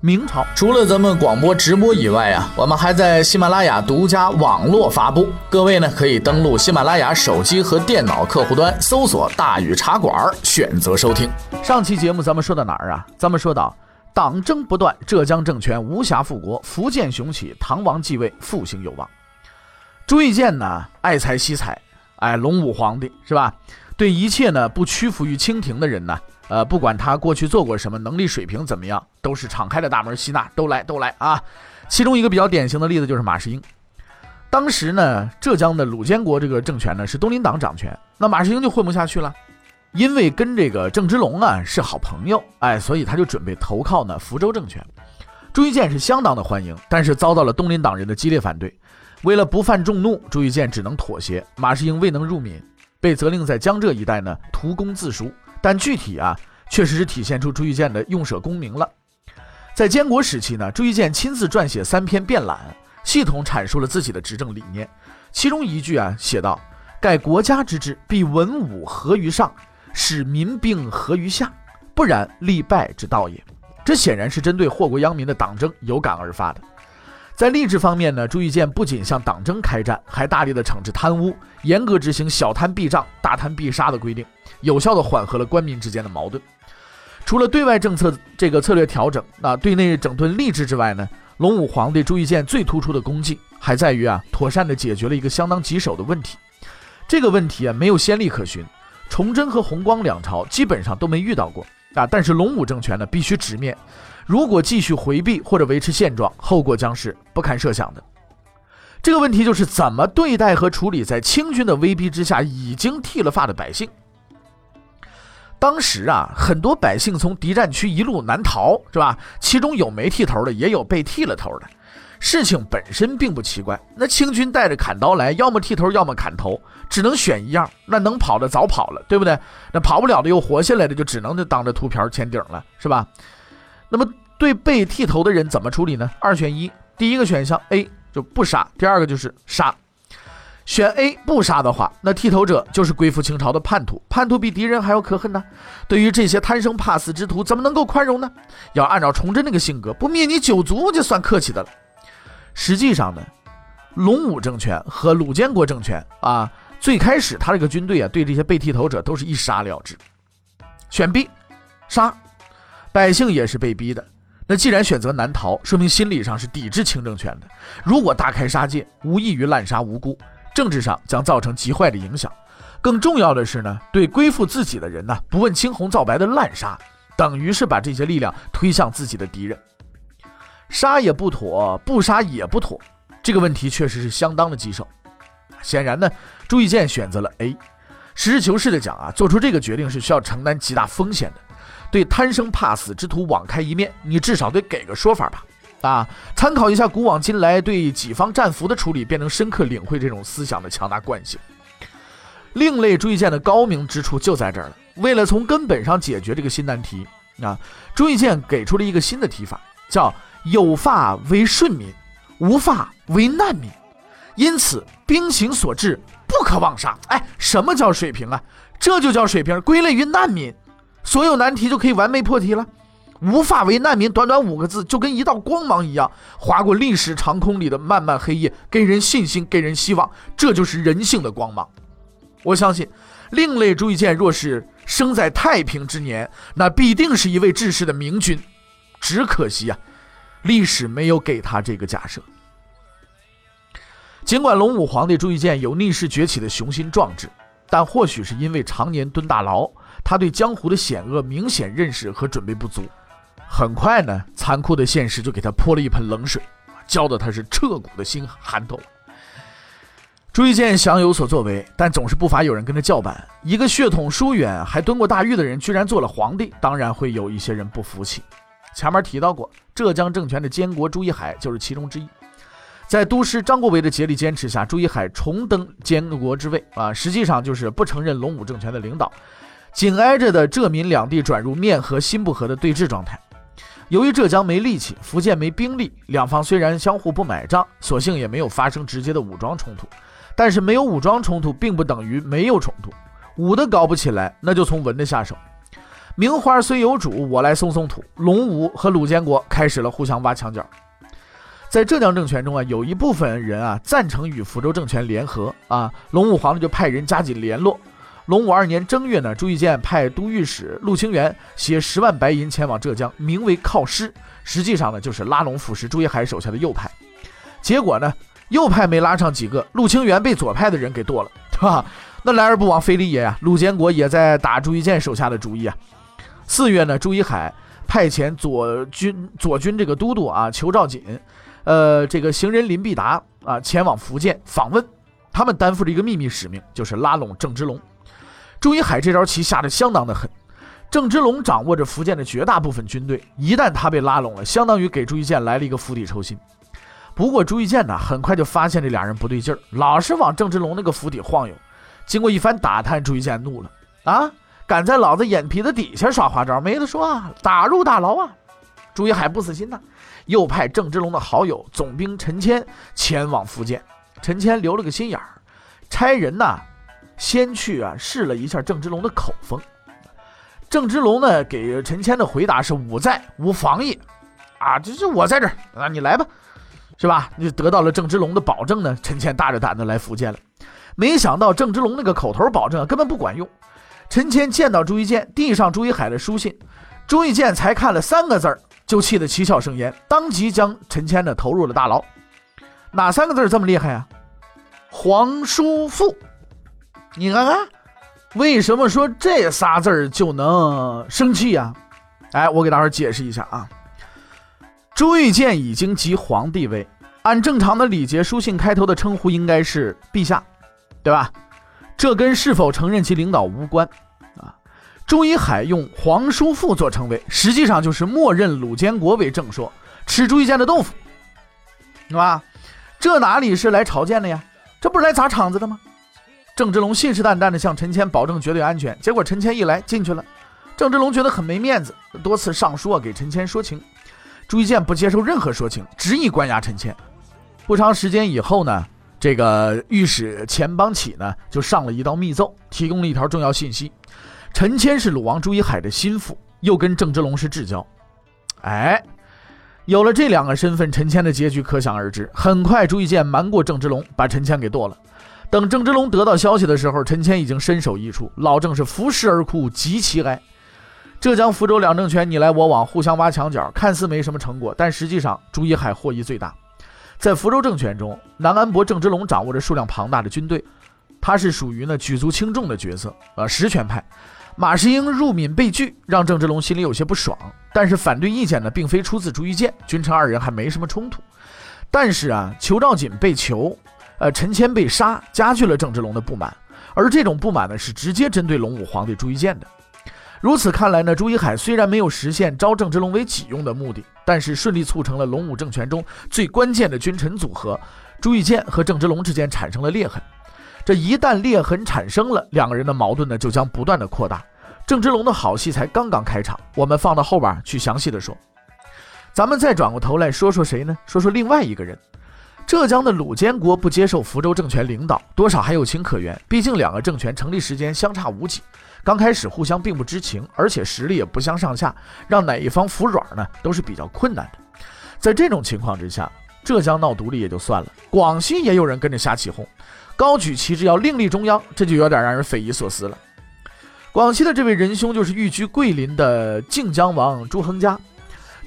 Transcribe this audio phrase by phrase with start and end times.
[0.00, 5.28] 明朝除了咱们广播直播以外啊，我们还在喜马拉雅独家网络发布。
[5.50, 11.28] 各位呢可以登录喜马拉雅手机和电脑客户端，搜索“大禹茶馆”，选择收听。
[11.64, 13.04] 上期节目咱们说到哪儿啊？
[13.16, 13.76] 咱们说到
[14.14, 19.08] 党争不断，浙江政权无暇复国，福建雄起，唐王继位，复兴有望。
[20.06, 21.76] 朱谒建呢爱才惜才，
[22.20, 23.52] 哎，隆武皇帝是吧？
[23.96, 26.16] 对一切呢不屈服于清廷的人呢？
[26.48, 31.42] 呃，不管他过去做过什么，能力水平怎么样，都是敞开的大门吸纳，都来都来啊！
[31.88, 33.62] 其中一个比较典型的例子就是马士英。
[34.50, 39.34] 当时呢，浙江的鲁监国这个政权呢是东林党掌权，那马士英就混不下去了，
[39.92, 44.82] 因为跟这个郑芝龙啊是好朋友，哎，所以他就准备投靠呢福州政权。
[45.52, 48.74] 朱谒建是相当的欢迎，但是遭到了东林党人的激烈反对。
[49.22, 52.62] 为了不犯众怒，朱谒建只能妥协，马士英未能入闽，
[53.00, 55.30] 被责令在江浙一带呢图功自赎。
[55.60, 56.38] 但具体啊，
[56.70, 58.88] 确实是体现出朱玉建的用舍功名了。
[59.74, 62.58] 在监国时期呢，朱玉建亲自撰写三篇辩览，
[63.04, 64.88] 系统阐述了自己的执政理念。
[65.30, 66.58] 其中一句啊，写道
[67.00, 69.54] ：“盖国家之治，必文武合于上，
[69.92, 71.52] 使民兵合于下，
[71.94, 73.42] 不然立败之道也。”
[73.84, 76.60] 这显然是针对祸国殃民的党争有感而发的。
[77.38, 81.32] 在吏治方面呢，朱谒建不仅向党争开战，还大力的惩治贪污，
[81.62, 84.26] 严格执行小贪必杖、大贪必杀的规定，
[84.60, 86.42] 有效的缓和了官民之间的矛盾。
[87.24, 96.36] 除了对外政策这个策略调整，那对内整顿吏治之外呢，隆武皇帝朱谒建最突出的功绩还在于啊，妥善的解决了一个相当棘手的问题。
[97.06, 98.64] 这个问题啊，没有先例可循，
[99.08, 101.64] 崇祯和弘光两朝基本上都没遇到过
[101.94, 103.78] 啊，但是隆武政权呢，必须直面。
[104.28, 108.04] 如果继续回避或者维持现状，后果将是不堪设想的。
[109.00, 113.88] 这个问题就是怎么对待和处理在清军的威逼之下已经剃了发的百姓。
[115.58, 119.16] 当时啊，很多百姓从敌占区一路南逃，是吧？
[119.40, 121.66] 其中有没剃头的，也有被剃了头的。
[122.20, 123.80] 事情本身并不奇怪。
[123.96, 126.60] 那清军带着砍刀来，要么剃头，要么砍头，
[126.90, 127.66] 只能选一样。
[127.86, 129.38] 那能跑的早跑了，对不对？
[129.72, 133.06] 那跑不了的又活下来的，就只能就当着秃瓢签顶了，是吧？
[133.88, 134.06] 那么
[134.38, 136.10] 对被剃头的人怎么处理呢？
[136.20, 139.74] 二选一，第一个选项 A 就不杀，第二个就是杀。
[140.66, 145.42] 选 A 不杀的话，那剃头者就是归附清朝的叛徒，叛徒比敌人还要可恨呢。
[145.88, 148.30] 对于这些贪生怕死之徒，怎么能够宽容呢？
[148.74, 151.68] 要按照崇祯那个性格，不灭你九族就算客气的了。
[152.52, 153.22] 实际上呢，
[153.94, 159.96] 隆武政权和鲁监国政权啊，最开始他这个军队啊，对这些被剃头者都是一杀了之。
[160.90, 161.30] 选 B，
[161.88, 162.14] 杀。
[162.92, 164.04] 百姓也是被逼的，
[164.46, 167.46] 那既然选择南逃，说明心理上是抵制清政权的。
[167.84, 170.18] 如果大开杀戒，无异于滥杀无辜，
[170.54, 172.32] 政治上将造成极坏的影响。
[172.80, 176.78] 更重要的是呢，对归附自己的人呢，不问青红皂白的滥杀，
[177.16, 179.58] 等于是把这些力量推向自己的敌人。
[180.68, 182.80] 杀也不妥，不杀也不妥，
[183.22, 184.86] 这个问题确实是相当的棘手。
[185.60, 186.10] 显然呢，
[186.46, 187.56] 朱谒建选择了 A。
[188.14, 191.40] 实事求是的讲啊，做出这个决定是需要承担极大风险的。
[191.90, 195.44] 对贪生怕死之徒网开一面，你至少得给个说法吧？
[195.80, 201.38] 啊，参考一下古往今来对己方战俘的处理，便能深刻领会这种思想的强大惯性。
[202.54, 204.76] 另类朱谒建的高明之处就在这儿了。
[204.96, 207.06] 为了从根本上解决这个新难题，
[207.40, 207.56] 啊，
[207.94, 210.12] 朱谒建给出了一个新的提法，叫
[210.44, 211.92] 有发为顺民，
[212.38, 213.70] 无发为难民。
[214.34, 216.98] 因此，兵行所至，不可妄杀。
[217.08, 218.42] 哎，什么叫水平啊？
[218.80, 220.52] 这就叫水平，归类于难民。
[221.08, 222.66] 所有难题就可以完美破题了。
[223.22, 230.10] 无法为难民，短短五个字就跟一道光芒一样，划过历史长空里的漫漫黑夜，给人信心，给人希望。
[230.36, 231.66] 这就是人性的光芒。
[232.42, 232.86] 我相信，
[233.30, 238.38] 另类朱一剑若是生在太平之年，那必定是一位治世的明君。
[239.00, 239.78] 只可惜啊，
[240.42, 242.20] 历史没有给他这个假设。
[244.26, 247.30] 尽管龙武皇帝朱一剑有逆势崛起的雄心壮志，
[247.70, 249.70] 但或许是因为常年蹲大牢。
[250.08, 252.80] 他对江湖的险恶明显认识和准备不足，
[253.46, 256.40] 很快呢，残酷的现实就给他泼了一盆冷水，
[256.86, 258.80] 浇得他是彻骨的心寒透。
[260.32, 263.22] 朱谒建想有所作为，但总是不乏有人跟他叫板。
[263.42, 268.22] 一个血统疏远、还蹲过大狱的人，居然做了皇帝，当然会有一些人不服气。
[268.74, 272.08] 前面提到过，浙江政权的监国朱一海就是其中之一。
[272.86, 279.12] 在都师张国维的竭力坚持下，朱一海重登监国之位啊，实际上就是不承认龙武政权的领导。
[279.72, 283.18] 紧挨着的浙闽两地转入面和心不和的对峙状态。
[283.88, 289.86] 由于浙江没力气，福建没兵力，两方虽然相互不买账，所幸也没有发生直接的武装冲突。
[290.36, 292.90] 但是没有武装冲突，并不等于没有冲突。
[293.36, 295.36] 武的搞不起来，那就从文的下手。
[296.16, 298.04] 名花虽有主，我来松松土。
[298.16, 300.64] 龙武和鲁建国开始了互相挖墙脚。
[301.68, 307.78] 在浙江政权中啊，有一部分人啊赞成与福州政权联合啊，龙武皇帝就派人加紧联络。
[308.28, 314.12] 隆武二年正月呢，朱谒建派都御史陆清源携十万白银前往浙江，名为犒师，
[314.44, 316.90] 实际上呢就是拉拢腐蚀朱一海手下的右派。
[317.62, 318.12] 结果呢，
[318.50, 321.82] 右派没拉上几个，陆清源被左派的人给剁了，对吧？
[322.22, 323.38] 那来而不往非礼也呀。
[323.40, 325.74] 陆监国也在打朱谒建手下的主意啊。
[326.46, 327.50] 四月呢，朱一海
[327.86, 331.02] 派遣左军左军这个都督啊裘兆锦。
[331.64, 334.84] 呃，这个行人林必达啊，前往福建访问，
[335.32, 337.80] 他们担负着一个秘密使命，就是拉拢郑芝龙。
[338.60, 340.28] 朱一海这招棋下的相当的狠，
[340.90, 346.38] 郑芝龙掌握着福建的绝大部分军队，一旦他被拉拢了，相当于给朱一建来了一个釜底抽薪。
[347.14, 351.54] 不过朱一建呢，很快就发现这俩人不对劲儿，老是往郑芝龙那个府邸晃悠。
[352.06, 353.70] 经过一番打探，朱一建怒了
[354.04, 354.30] 啊，
[354.66, 358.28] 敢在老子眼皮子底下耍花招，没得说啊，打入大牢啊！
[358.94, 359.78] 朱一海不死心呐。
[360.26, 363.82] 又派郑芝龙的好友总兵陈谦前往福建。
[364.20, 365.40] 陈谦留了个心眼儿，
[365.88, 366.58] 差人呐，
[367.18, 369.60] 先去啊试了一下郑芝龙的口风。
[370.70, 373.98] 郑芝龙呢给陈谦的回答是：“吾在，无妨也。”
[374.58, 376.26] 啊，这是我在这儿啊，你来吧，
[376.96, 377.30] 是吧？
[377.36, 380.38] 你得到了郑芝龙的保证呢，陈谦大着胆子来福建了。
[380.96, 383.48] 没想到郑芝龙那个口头保证根本不管用。
[384.10, 386.58] 陈谦见到朱一建，递上朱一海的书信，
[387.06, 388.60] 朱一建才看了三个字儿。
[388.86, 392.02] 就气得七窍生烟，当即将陈谦呢投入了大牢。
[392.90, 394.08] 哪三个字这么厉害啊？
[394.90, 396.16] 皇叔父。
[397.18, 397.68] 你看看，
[398.34, 401.74] 为什么说这仨字就能生气呀？
[402.30, 403.68] 哎，我给大伙解释一下啊。
[404.94, 406.86] 朱玉建已经即皇帝位，
[407.22, 410.40] 按正常的礼节，书信开头的称呼应该是陛下，
[411.02, 411.28] 对吧？
[411.96, 413.84] 这跟是否承认其领导无关
[414.36, 414.54] 啊。
[415.04, 419.72] 朱一海用皇叔父做称谓，实际上就是默认鲁监国为正说，
[420.06, 420.94] 吃朱一建的豆腐，
[422.08, 422.40] 是吧？
[423.00, 424.40] 这哪里是来朝见的呀？
[424.80, 425.80] 这不是来砸场子的吗？
[426.58, 430.24] 郑芝龙信誓旦旦地向陈谦保证绝对安全，结果陈谦一来进去了，
[430.76, 433.80] 郑芝龙觉得很没面子，多次上书啊给陈谦说情，
[434.48, 436.92] 朱一建不接受任何说情，执意关押陈谦。
[437.64, 438.84] 不长时间以后呢，
[439.20, 443.92] 这个御史钱邦启呢就上了一道密奏，提供了一条重要信息。
[444.52, 447.86] 陈谦是鲁王朱一海的心腹，又跟郑芝龙是至交。
[448.62, 449.00] 哎，
[449.84, 452.28] 有了这两个身份，陈谦的结局可想而知。
[452.34, 454.98] 很快，朱一建瞒过郑芝龙，把陈谦给剁了。
[455.50, 460.40] 等郑芝龙得到消息的时候，陈谦已经身首异处，老郑是伏尸而哭，极其哀。
[461.18, 466.54] 浙江、福州两政权你来我往，互相挖墙角，看似没什么成果，但实际上朱一海获益最大。
[467.18, 470.62] 在福州政权中，南安伯郑芝龙掌握着数量庞大的军队，
[471.20, 474.04] 他是属于呢举足轻重的角色，呃，实权派。
[474.54, 477.36] 马士英入闽被拒，让郑芝龙心里有些不爽。
[477.72, 481.22] 但是反对意见呢，并非出自朱一建，君臣二人还没什么冲突。
[481.90, 483.76] 但是啊，裘兆锦被囚，
[484.18, 486.54] 呃，陈谦被杀，加剧了郑芝龙的不满。
[486.94, 489.66] 而这种不满呢，是直接针对龙武皇帝朱一建的。
[490.40, 497.78] 如此看来呢，朱一海虽然没有实现招郑芝龙为己用的目的，但是顺利促成了龙武政权中最关键的君臣组合。
[498.20, 500.20] 朱一建和郑芝龙之间产生了裂痕。
[500.84, 504.44] 这一旦裂痕产生了，两个人的矛盾呢就将不断的扩大。
[504.86, 508.36] 郑芝龙的好戏才刚刚开场，我们放到后边去详细的说。
[509.32, 510.96] 咱们再转过头来说说谁呢？
[511.06, 511.96] 说说另外一个人。
[512.68, 516.38] 浙江的鲁监国不接受福州政权领导，多少还有情可原。
[516.46, 518.60] 毕竟两个政权成立时间相差无几，
[519.02, 521.96] 刚开始互相并不知情，而且实力也不相上下，
[522.28, 524.58] 让哪一方服软呢，都是比较困难的。
[525.18, 526.30] 在这种情况之下，
[526.62, 529.66] 浙江闹独立也就算了，广西也有人跟着瞎起哄。
[530.14, 533.16] 高举旗帜要另立中央，这就有点让人匪夷所思了。
[534.12, 537.98] 广西的这位仁兄就是寓居桂林的靖江王朱亨嘉。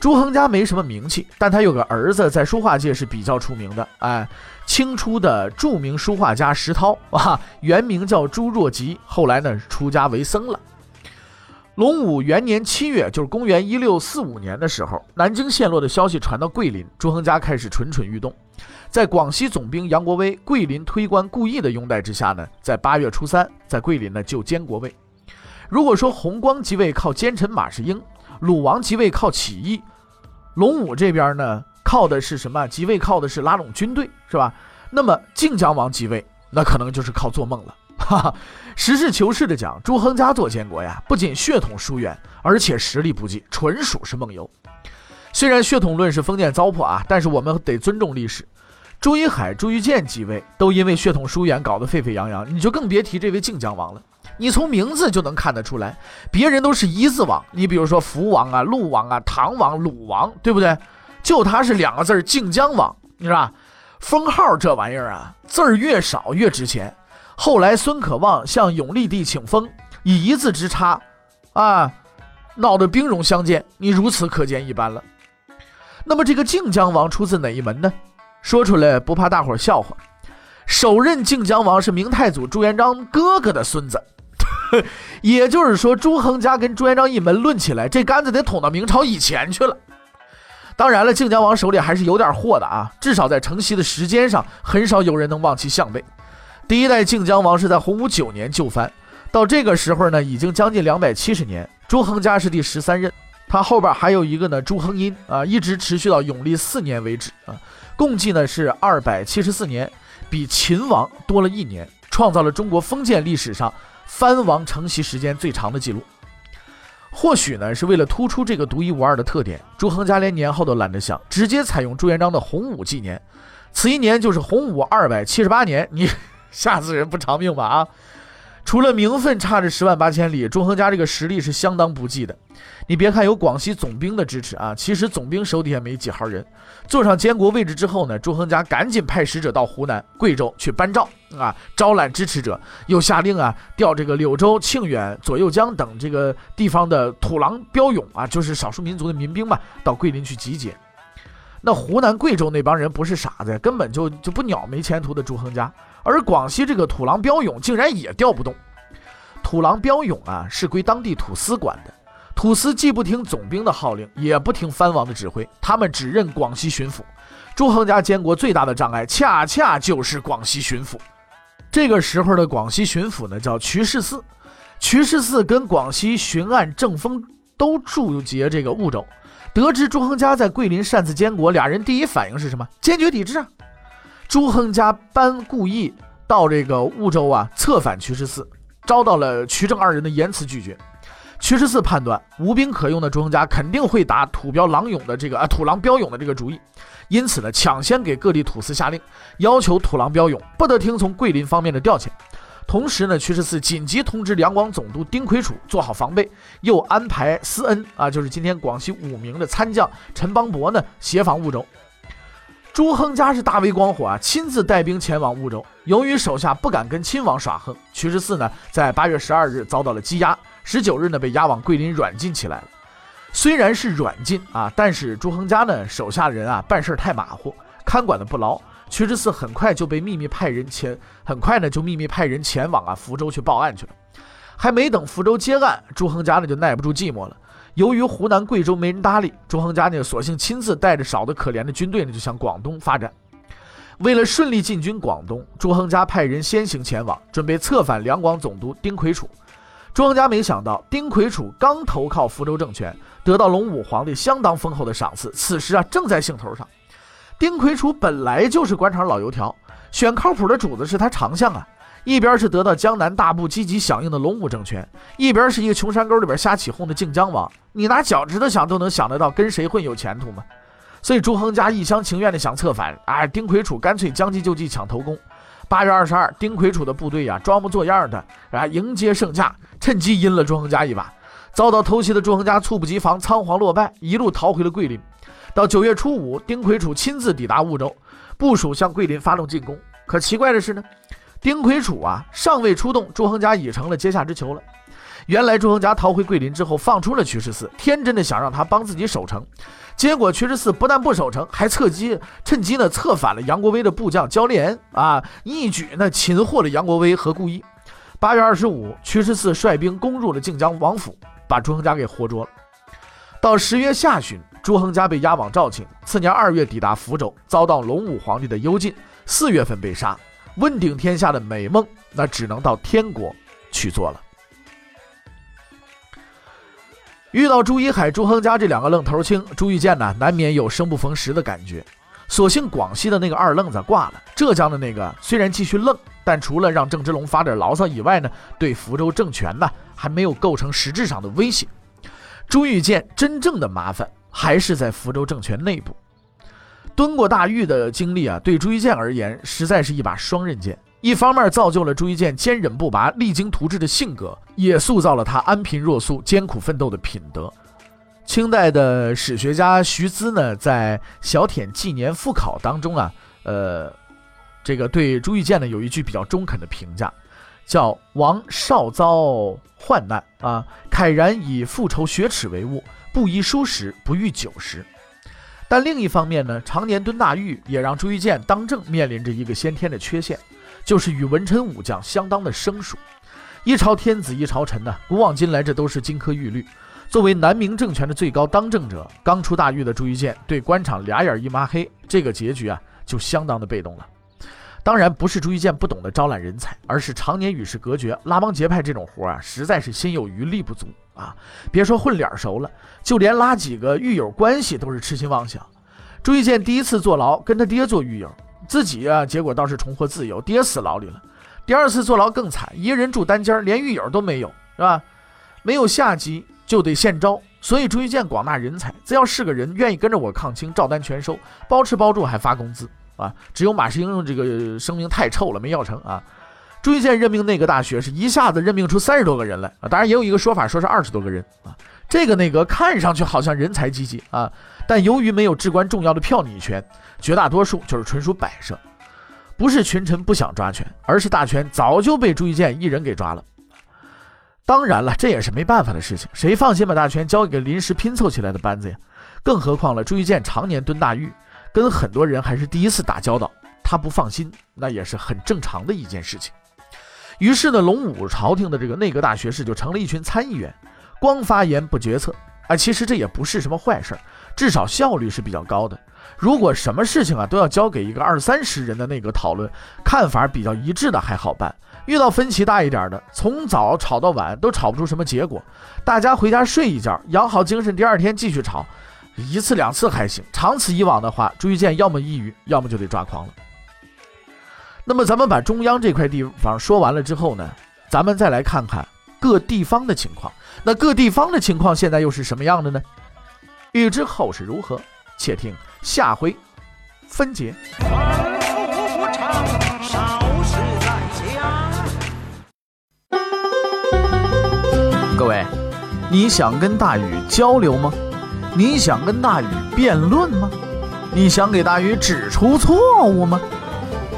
[0.01, 3.88] 朱亨家没什么名气，但他有个儿子在书画界是比较出名的。
[4.00, 4.27] 哎，
[4.65, 10.60] 清初的著名书画家石涛啊，原名叫朱若吉，后来呢出家为僧了。
[11.75, 18.34] 隆武元年七月，就是公元一六四五年的时候，南京陷落的消息传到桂林，朱亨家开始蠢蠢欲动。
[18.89, 24.91] 在广西总兵杨国威、桂林推官顾毅的拥戴之下呢，在八月初三，在桂林呢就监国位。
[25.70, 28.01] 如果说弘光即位靠奸臣马士英，
[28.39, 29.81] 鲁王即位靠起义，
[30.55, 32.67] 龙武这边呢，靠的是什么？
[32.67, 34.53] 即位靠的是拉拢军队，是吧？
[34.89, 37.75] 那么靖江王即位，那可能就是靠做梦了。
[37.98, 38.36] 哈哈，
[38.75, 44.50] 实事求是的讲，朱亨嘉做监国呀，不仅血统疏远，而且实力不济，纯属是梦游。
[45.31, 48.46] 虽然血统论是封建糟粕啊，但是我们得尊重历史。
[49.00, 54.01] 朱一海、朱玉建即位，都因为血统疏远搞得沸沸扬扬，你就更别提这位靖江王了。
[54.41, 55.95] 你从名字就能看得出来，
[56.31, 60.75] 别人都是一字王，你比如说福王啊、陆王啊、唐王、鲁王，对不对？
[61.21, 63.53] 就他是两个字儿靖江王，你知道吧？
[64.00, 66.91] 封号这玩意儿啊，字儿越少越值钱。
[67.38, 69.69] 后来孙可望向永历帝请封，
[70.01, 71.00] 以一字之差，
[71.53, 71.91] 啊，
[72.55, 75.03] 闹得兵戎相见，你如此可见一斑了。
[76.03, 77.93] 那么这个靖江王出自哪一门呢？
[78.41, 79.95] 说出来不怕大伙儿笑话，
[80.65, 84.03] 首任靖江王是明太祖朱元璋哥哥的孙子，
[85.21, 89.77] 也就是说朱恒嘉跟朱元璋一门论起来，这杆子得捅到明朝以前去了。
[90.75, 96.03] 当然了，靖江王手里还是有点货的啊，至少在承袭的时间上，很少有人能望其项背。
[96.67, 98.91] 第一代靖江王是在洪武九年就藩，
[99.31, 101.69] 到这个时候呢，已经将近两百七十年。
[101.87, 103.11] 朱恒嘉是第十三任，
[103.47, 107.53] 他后边还有一个呢，朱恒殷啊，一直持续到永历四年为止啊。
[107.97, 109.91] 共计呢是二百七十四年，
[110.29, 113.71] 比秦王多了一年，创造了中国封建历史上
[114.13, 116.03] 藩王承袭时间最长的记录。
[117.12, 123.20] 或许呢是为了突出这个独一无二的特点，朱恒家连年号都懒得想，直接采用朱元璋的洪武纪年，
[123.72, 125.88] 此一年就是洪武二百七十八年。
[125.91, 126.10] 你
[126.51, 127.88] 吓死人不偿命吧啊！
[128.63, 132.36] 除了名分差着十万八千里，朱亨嘉这个实力是相当不济的。
[132.88, 136.46] 你别看有广西总兵的支持啊，其实总兵手底下没几号人。
[136.88, 150.75] 坐上监国位置之后呢，朱亨嘉赶紧派使者到湖南、贵州去颁诏啊，招揽支持者，又下令啊，调这个柳州、庆远、左右江等这个地方的土狼标勇啊，就是少数民族的民兵嘛，到桂林去集结。
[151.62, 155.72] 那湖南、贵州那帮人不是傻子，根本就就不鸟没前途的朱亨嘉。
[156.03, 158.53] 而广西这个土狼标勇竟然也调不动。
[159.44, 161.94] 土狼标勇啊，是归当地土司管的。
[162.34, 167.01] 土司既不听总兵的号令，也不听藩王的指挥，他们只认广西巡抚。
[167.56, 170.96] 朱亨嘉监国最大的障碍，恰恰就是广西巡抚。
[171.70, 174.20] 这个时候的广西巡抚呢，叫瞿世嗣。
[174.80, 177.24] 瞿世嗣跟广西巡按郑丰
[177.56, 179.06] 都驻节这个婺州，
[179.53, 182.65] 得知朱亨嘉在桂林擅自监国，俩人第一反应是什么？
[182.79, 183.46] 坚决抵制啊！
[184.29, 185.93] 朱亨嘉班故意
[186.25, 188.48] 到这个婺州啊，策反瞿十四，
[188.86, 190.77] 遭到了瞿正二人的严词拒绝。
[191.38, 196.58] 瞿十四判断无兵可用的朱亨家肯定会打土标狼勇的这个啊土狼标勇的这个主意，
[197.10, 199.01] 因此呢，抢先给各地土司下令，
[199.39, 202.08] 要求土狼标勇不得听从桂林方面的调遣。
[202.68, 206.30] 同时呢，瞿十四紧急通知两广总督丁魁楚做好防备，
[206.62, 211.65] 又安排思恩啊，就是今天广西武鸣的参将陈邦伯呢协防婺州。
[212.72, 215.65] 朱亨嘉是大为光火啊，亲自带兵前往婺州。
[215.84, 220.38] 由于手下不敢跟亲王耍横，瞿十四呢在八月十二日遭到了羁押。
[220.63, 222.63] 十九日呢，被押往桂林软禁起来了。
[223.34, 227.53] 虽然是软禁啊，但是朱亨嘉呢手下人啊办事太马虎，
[227.86, 228.62] 看管的不牢。
[228.91, 233.93] 屈之四很快就被秘密派人前，很快呢就秘密派人前往啊福州去报案去了。
[234.57, 237.36] 还没等福州接案，朱亨嘉呢就耐不住寂寞了。
[237.75, 243.12] 由于湖南、贵州没人搭理，朱亨嘉呢索性亲自带着少得可怜的军队呢就向广东发展。
[244.00, 249.27] 为了顺利进军广东，朱亨嘉派人先行前往，准备策反两广总督丁魁楚。
[249.93, 256.67] 朱亨嘉没想到，丁魁楚刚投靠福州政权，得到隆武皇帝相当丰厚的赏赐，此时啊正在兴头上。
[257.41, 259.55] 丁魁楚本来就是官场老油条，
[259.89, 261.67] 选靠谱的主子是他长项啊。
[262.03, 270.43] 一边是得到江南大部积极响应的龙武政权，一边是一个穷山沟里边瞎起哄的靖江王，你拿脚趾头想都能想得到跟谁混有前途吗？
[271.01, 275.17] 所以朱亨嘉一厢情愿的想策反，哎，丁魁楚干脆将计就计抢头功。
[275.67, 281.12] 八月二十二，丁魁楚的部队呀，装模作样的啊迎接圣驾，趁机阴了朱亨嘉一把。
[281.53, 285.00] 遭到偷袭的朱亨嘉猝不及防，仓皇落败，一路逃回了桂林。
[285.53, 287.93] 到九月初五，丁魁楚亲自抵达婺州，
[288.38, 289.77] 部署向桂林发动进攻。
[290.05, 290.84] 可奇怪的是呢，
[291.41, 294.62] 丁魁楚啊尚未出动，朱亨嘉已成了阶下之囚了。
[295.27, 299.46] 原来朱亨嘉逃回桂林之后，放出了瞿十四，天真的想让他帮自己守城。
[299.96, 307.63] 结果瞿十四不但不守城，还侧机趁机呢策反了杨国威的部将焦连啊，一举呢擒获了杨国威和顾一。
[308.20, 311.15] 八月二十五，瞿十四率兵攻入了靖江王府，
[311.48, 312.50] 把朱亨嘉给活捉了。
[313.39, 318.94] 到十月下旬，朱亨嘉被押往肇庆，次年二月抵达福州，遭到隆武皇帝的幽禁，
[319.25, 320.18] 四月份被杀。
[320.58, 323.34] 问鼎天下的美梦，那只能到天国
[323.72, 324.22] 去做了。
[327.32, 331.84] 遇到朱一海、朱亨嘉这两个愣头青，朱玉建呢难免有生不逢时的感觉。
[332.27, 341.68] 所幸广西的那个二愣子挂了，浙江的那个虽然继续愣，但除了让郑芝龙发点牢骚以外呢，对福州政权呢还没有构成实质上的威胁。
[342.48, 345.95] 朱玉建真正的麻烦还是在福州政权内部。
[346.95, 350.77] 蹲过大狱的经历啊，对朱玉建而言实在是一把双刃剑。
[351.01, 357.51] 一方面造就了朱一建坚忍不拔、励精图治的性格，也塑造了他安贫若素、艰苦奋斗的品德。
[358.23, 363.11] 清代的史学家徐滋呢，在《小舔纪年复考》当中啊，
[363.43, 363.91] 呃，
[364.63, 367.11] 这个对朱玉建呢有一句比较中肯的评价，
[367.65, 372.83] 叫“王少遭患难啊，慨然以复仇雪耻为务，
[373.13, 374.86] 不宜疏食，不遇酒食。”
[375.68, 380.38] 但另一方面呢，常年蹲大狱，也让朱玉建当政面临着一个先天的缺陷。
[380.84, 382.98] 就是与文臣武将相当的生疏，
[383.63, 386.65] 一朝天子一朝臣呢，古往今来这都是金科玉律。
[387.08, 394.08] 作为南明政权的最高当政者，刚出大狱的朱一建对官场俩眼一抹黑，这个结局啊就相当的被动了。
[394.84, 401.36] 当然不是朱一建不懂得招揽人才，而是常年与世隔绝，拉帮结派这种活啊，实在是心有余力不足啊。
[401.72, 402.70] 别说混脸熟了，
[403.03, 405.65] 就连拉几个狱友关系都是痴心妄想。
[406.24, 408.32] 朱一建第一次坐牢，跟他爹做狱友。
[408.68, 411.22] 自己啊，结果倒是重获自由，爹死牢里了。
[411.65, 415.01] 第二次坐牢更惨，一个人住单间，连狱友都没有，是吧？
[415.63, 421.38] 没有下级就得现招，所以朱一建广纳人才，只要是个人愿意跟着我抗清，照单全收，
[421.68, 423.34] 包吃包住还发工资啊。
[423.53, 426.24] 只有马世英这个声名太臭了，没要成啊。
[426.81, 431.75] 朱一建任命内阁大学是一下子任命出三十多个人来啊，当然也有一个说法说是二十多个人啊。
[432.09, 434.51] 这个内阁看上去好像人才济济啊，
[434.88, 436.83] 但由于没有至关重要的票拟权。
[437.19, 438.77] 绝大多数就是纯属摆设，
[439.55, 443.45] 不是群臣不想抓权，而是大权早就被朱一建一人给抓了。
[444.65, 448.97] 当然了，这也是没办法的事情，谁放心把大权交给临时拼凑起来的班子呀？
[449.43, 451.31] 更何况了，朱一建常年蹲大狱，
[451.71, 453.51] 跟很多人还是第一次打交道，
[453.83, 456.51] 他不放心，那也是很正常的一件事情。
[457.41, 460.71] 于是呢，龙武朝廷的这个内阁大学士就成了一群参议员，
[461.19, 462.32] 光发言不决策。
[462.67, 464.15] 啊，其实这也不是什么坏事，
[464.56, 465.99] 至少效率是比较高的。
[466.38, 469.67] 如果什么事情啊都要交给一个二三十人的内阁讨论，
[470.06, 471.73] 看法比较一致的还好办。
[472.06, 475.60] 遇到分歧大一点的，从早吵到晚都吵不出什么结果，
[476.06, 478.86] 大家回家睡一觉，养好精神，第二天继续吵，
[479.36, 483.54] 一次两次还行，长此以往的话，朱一建要么抑郁，要么就得抓狂了。
[485.12, 487.69] 那么咱们把中央这块地方说完了之后呢，
[488.10, 489.06] 咱们再来看看
[489.41, 490.50] 各地方的情况。
[490.84, 493.02] 那各地方的情况现在又是什么样的呢？
[493.91, 494.97] 欲知后事如何？
[495.38, 496.56] 且听下回
[497.28, 497.76] 分解。
[505.38, 505.65] 各位，
[506.30, 508.13] 你想跟大禹交流吗？
[508.74, 510.71] 你想跟大禹辩论吗？
[511.34, 513.60] 你想给大禹指出错误吗？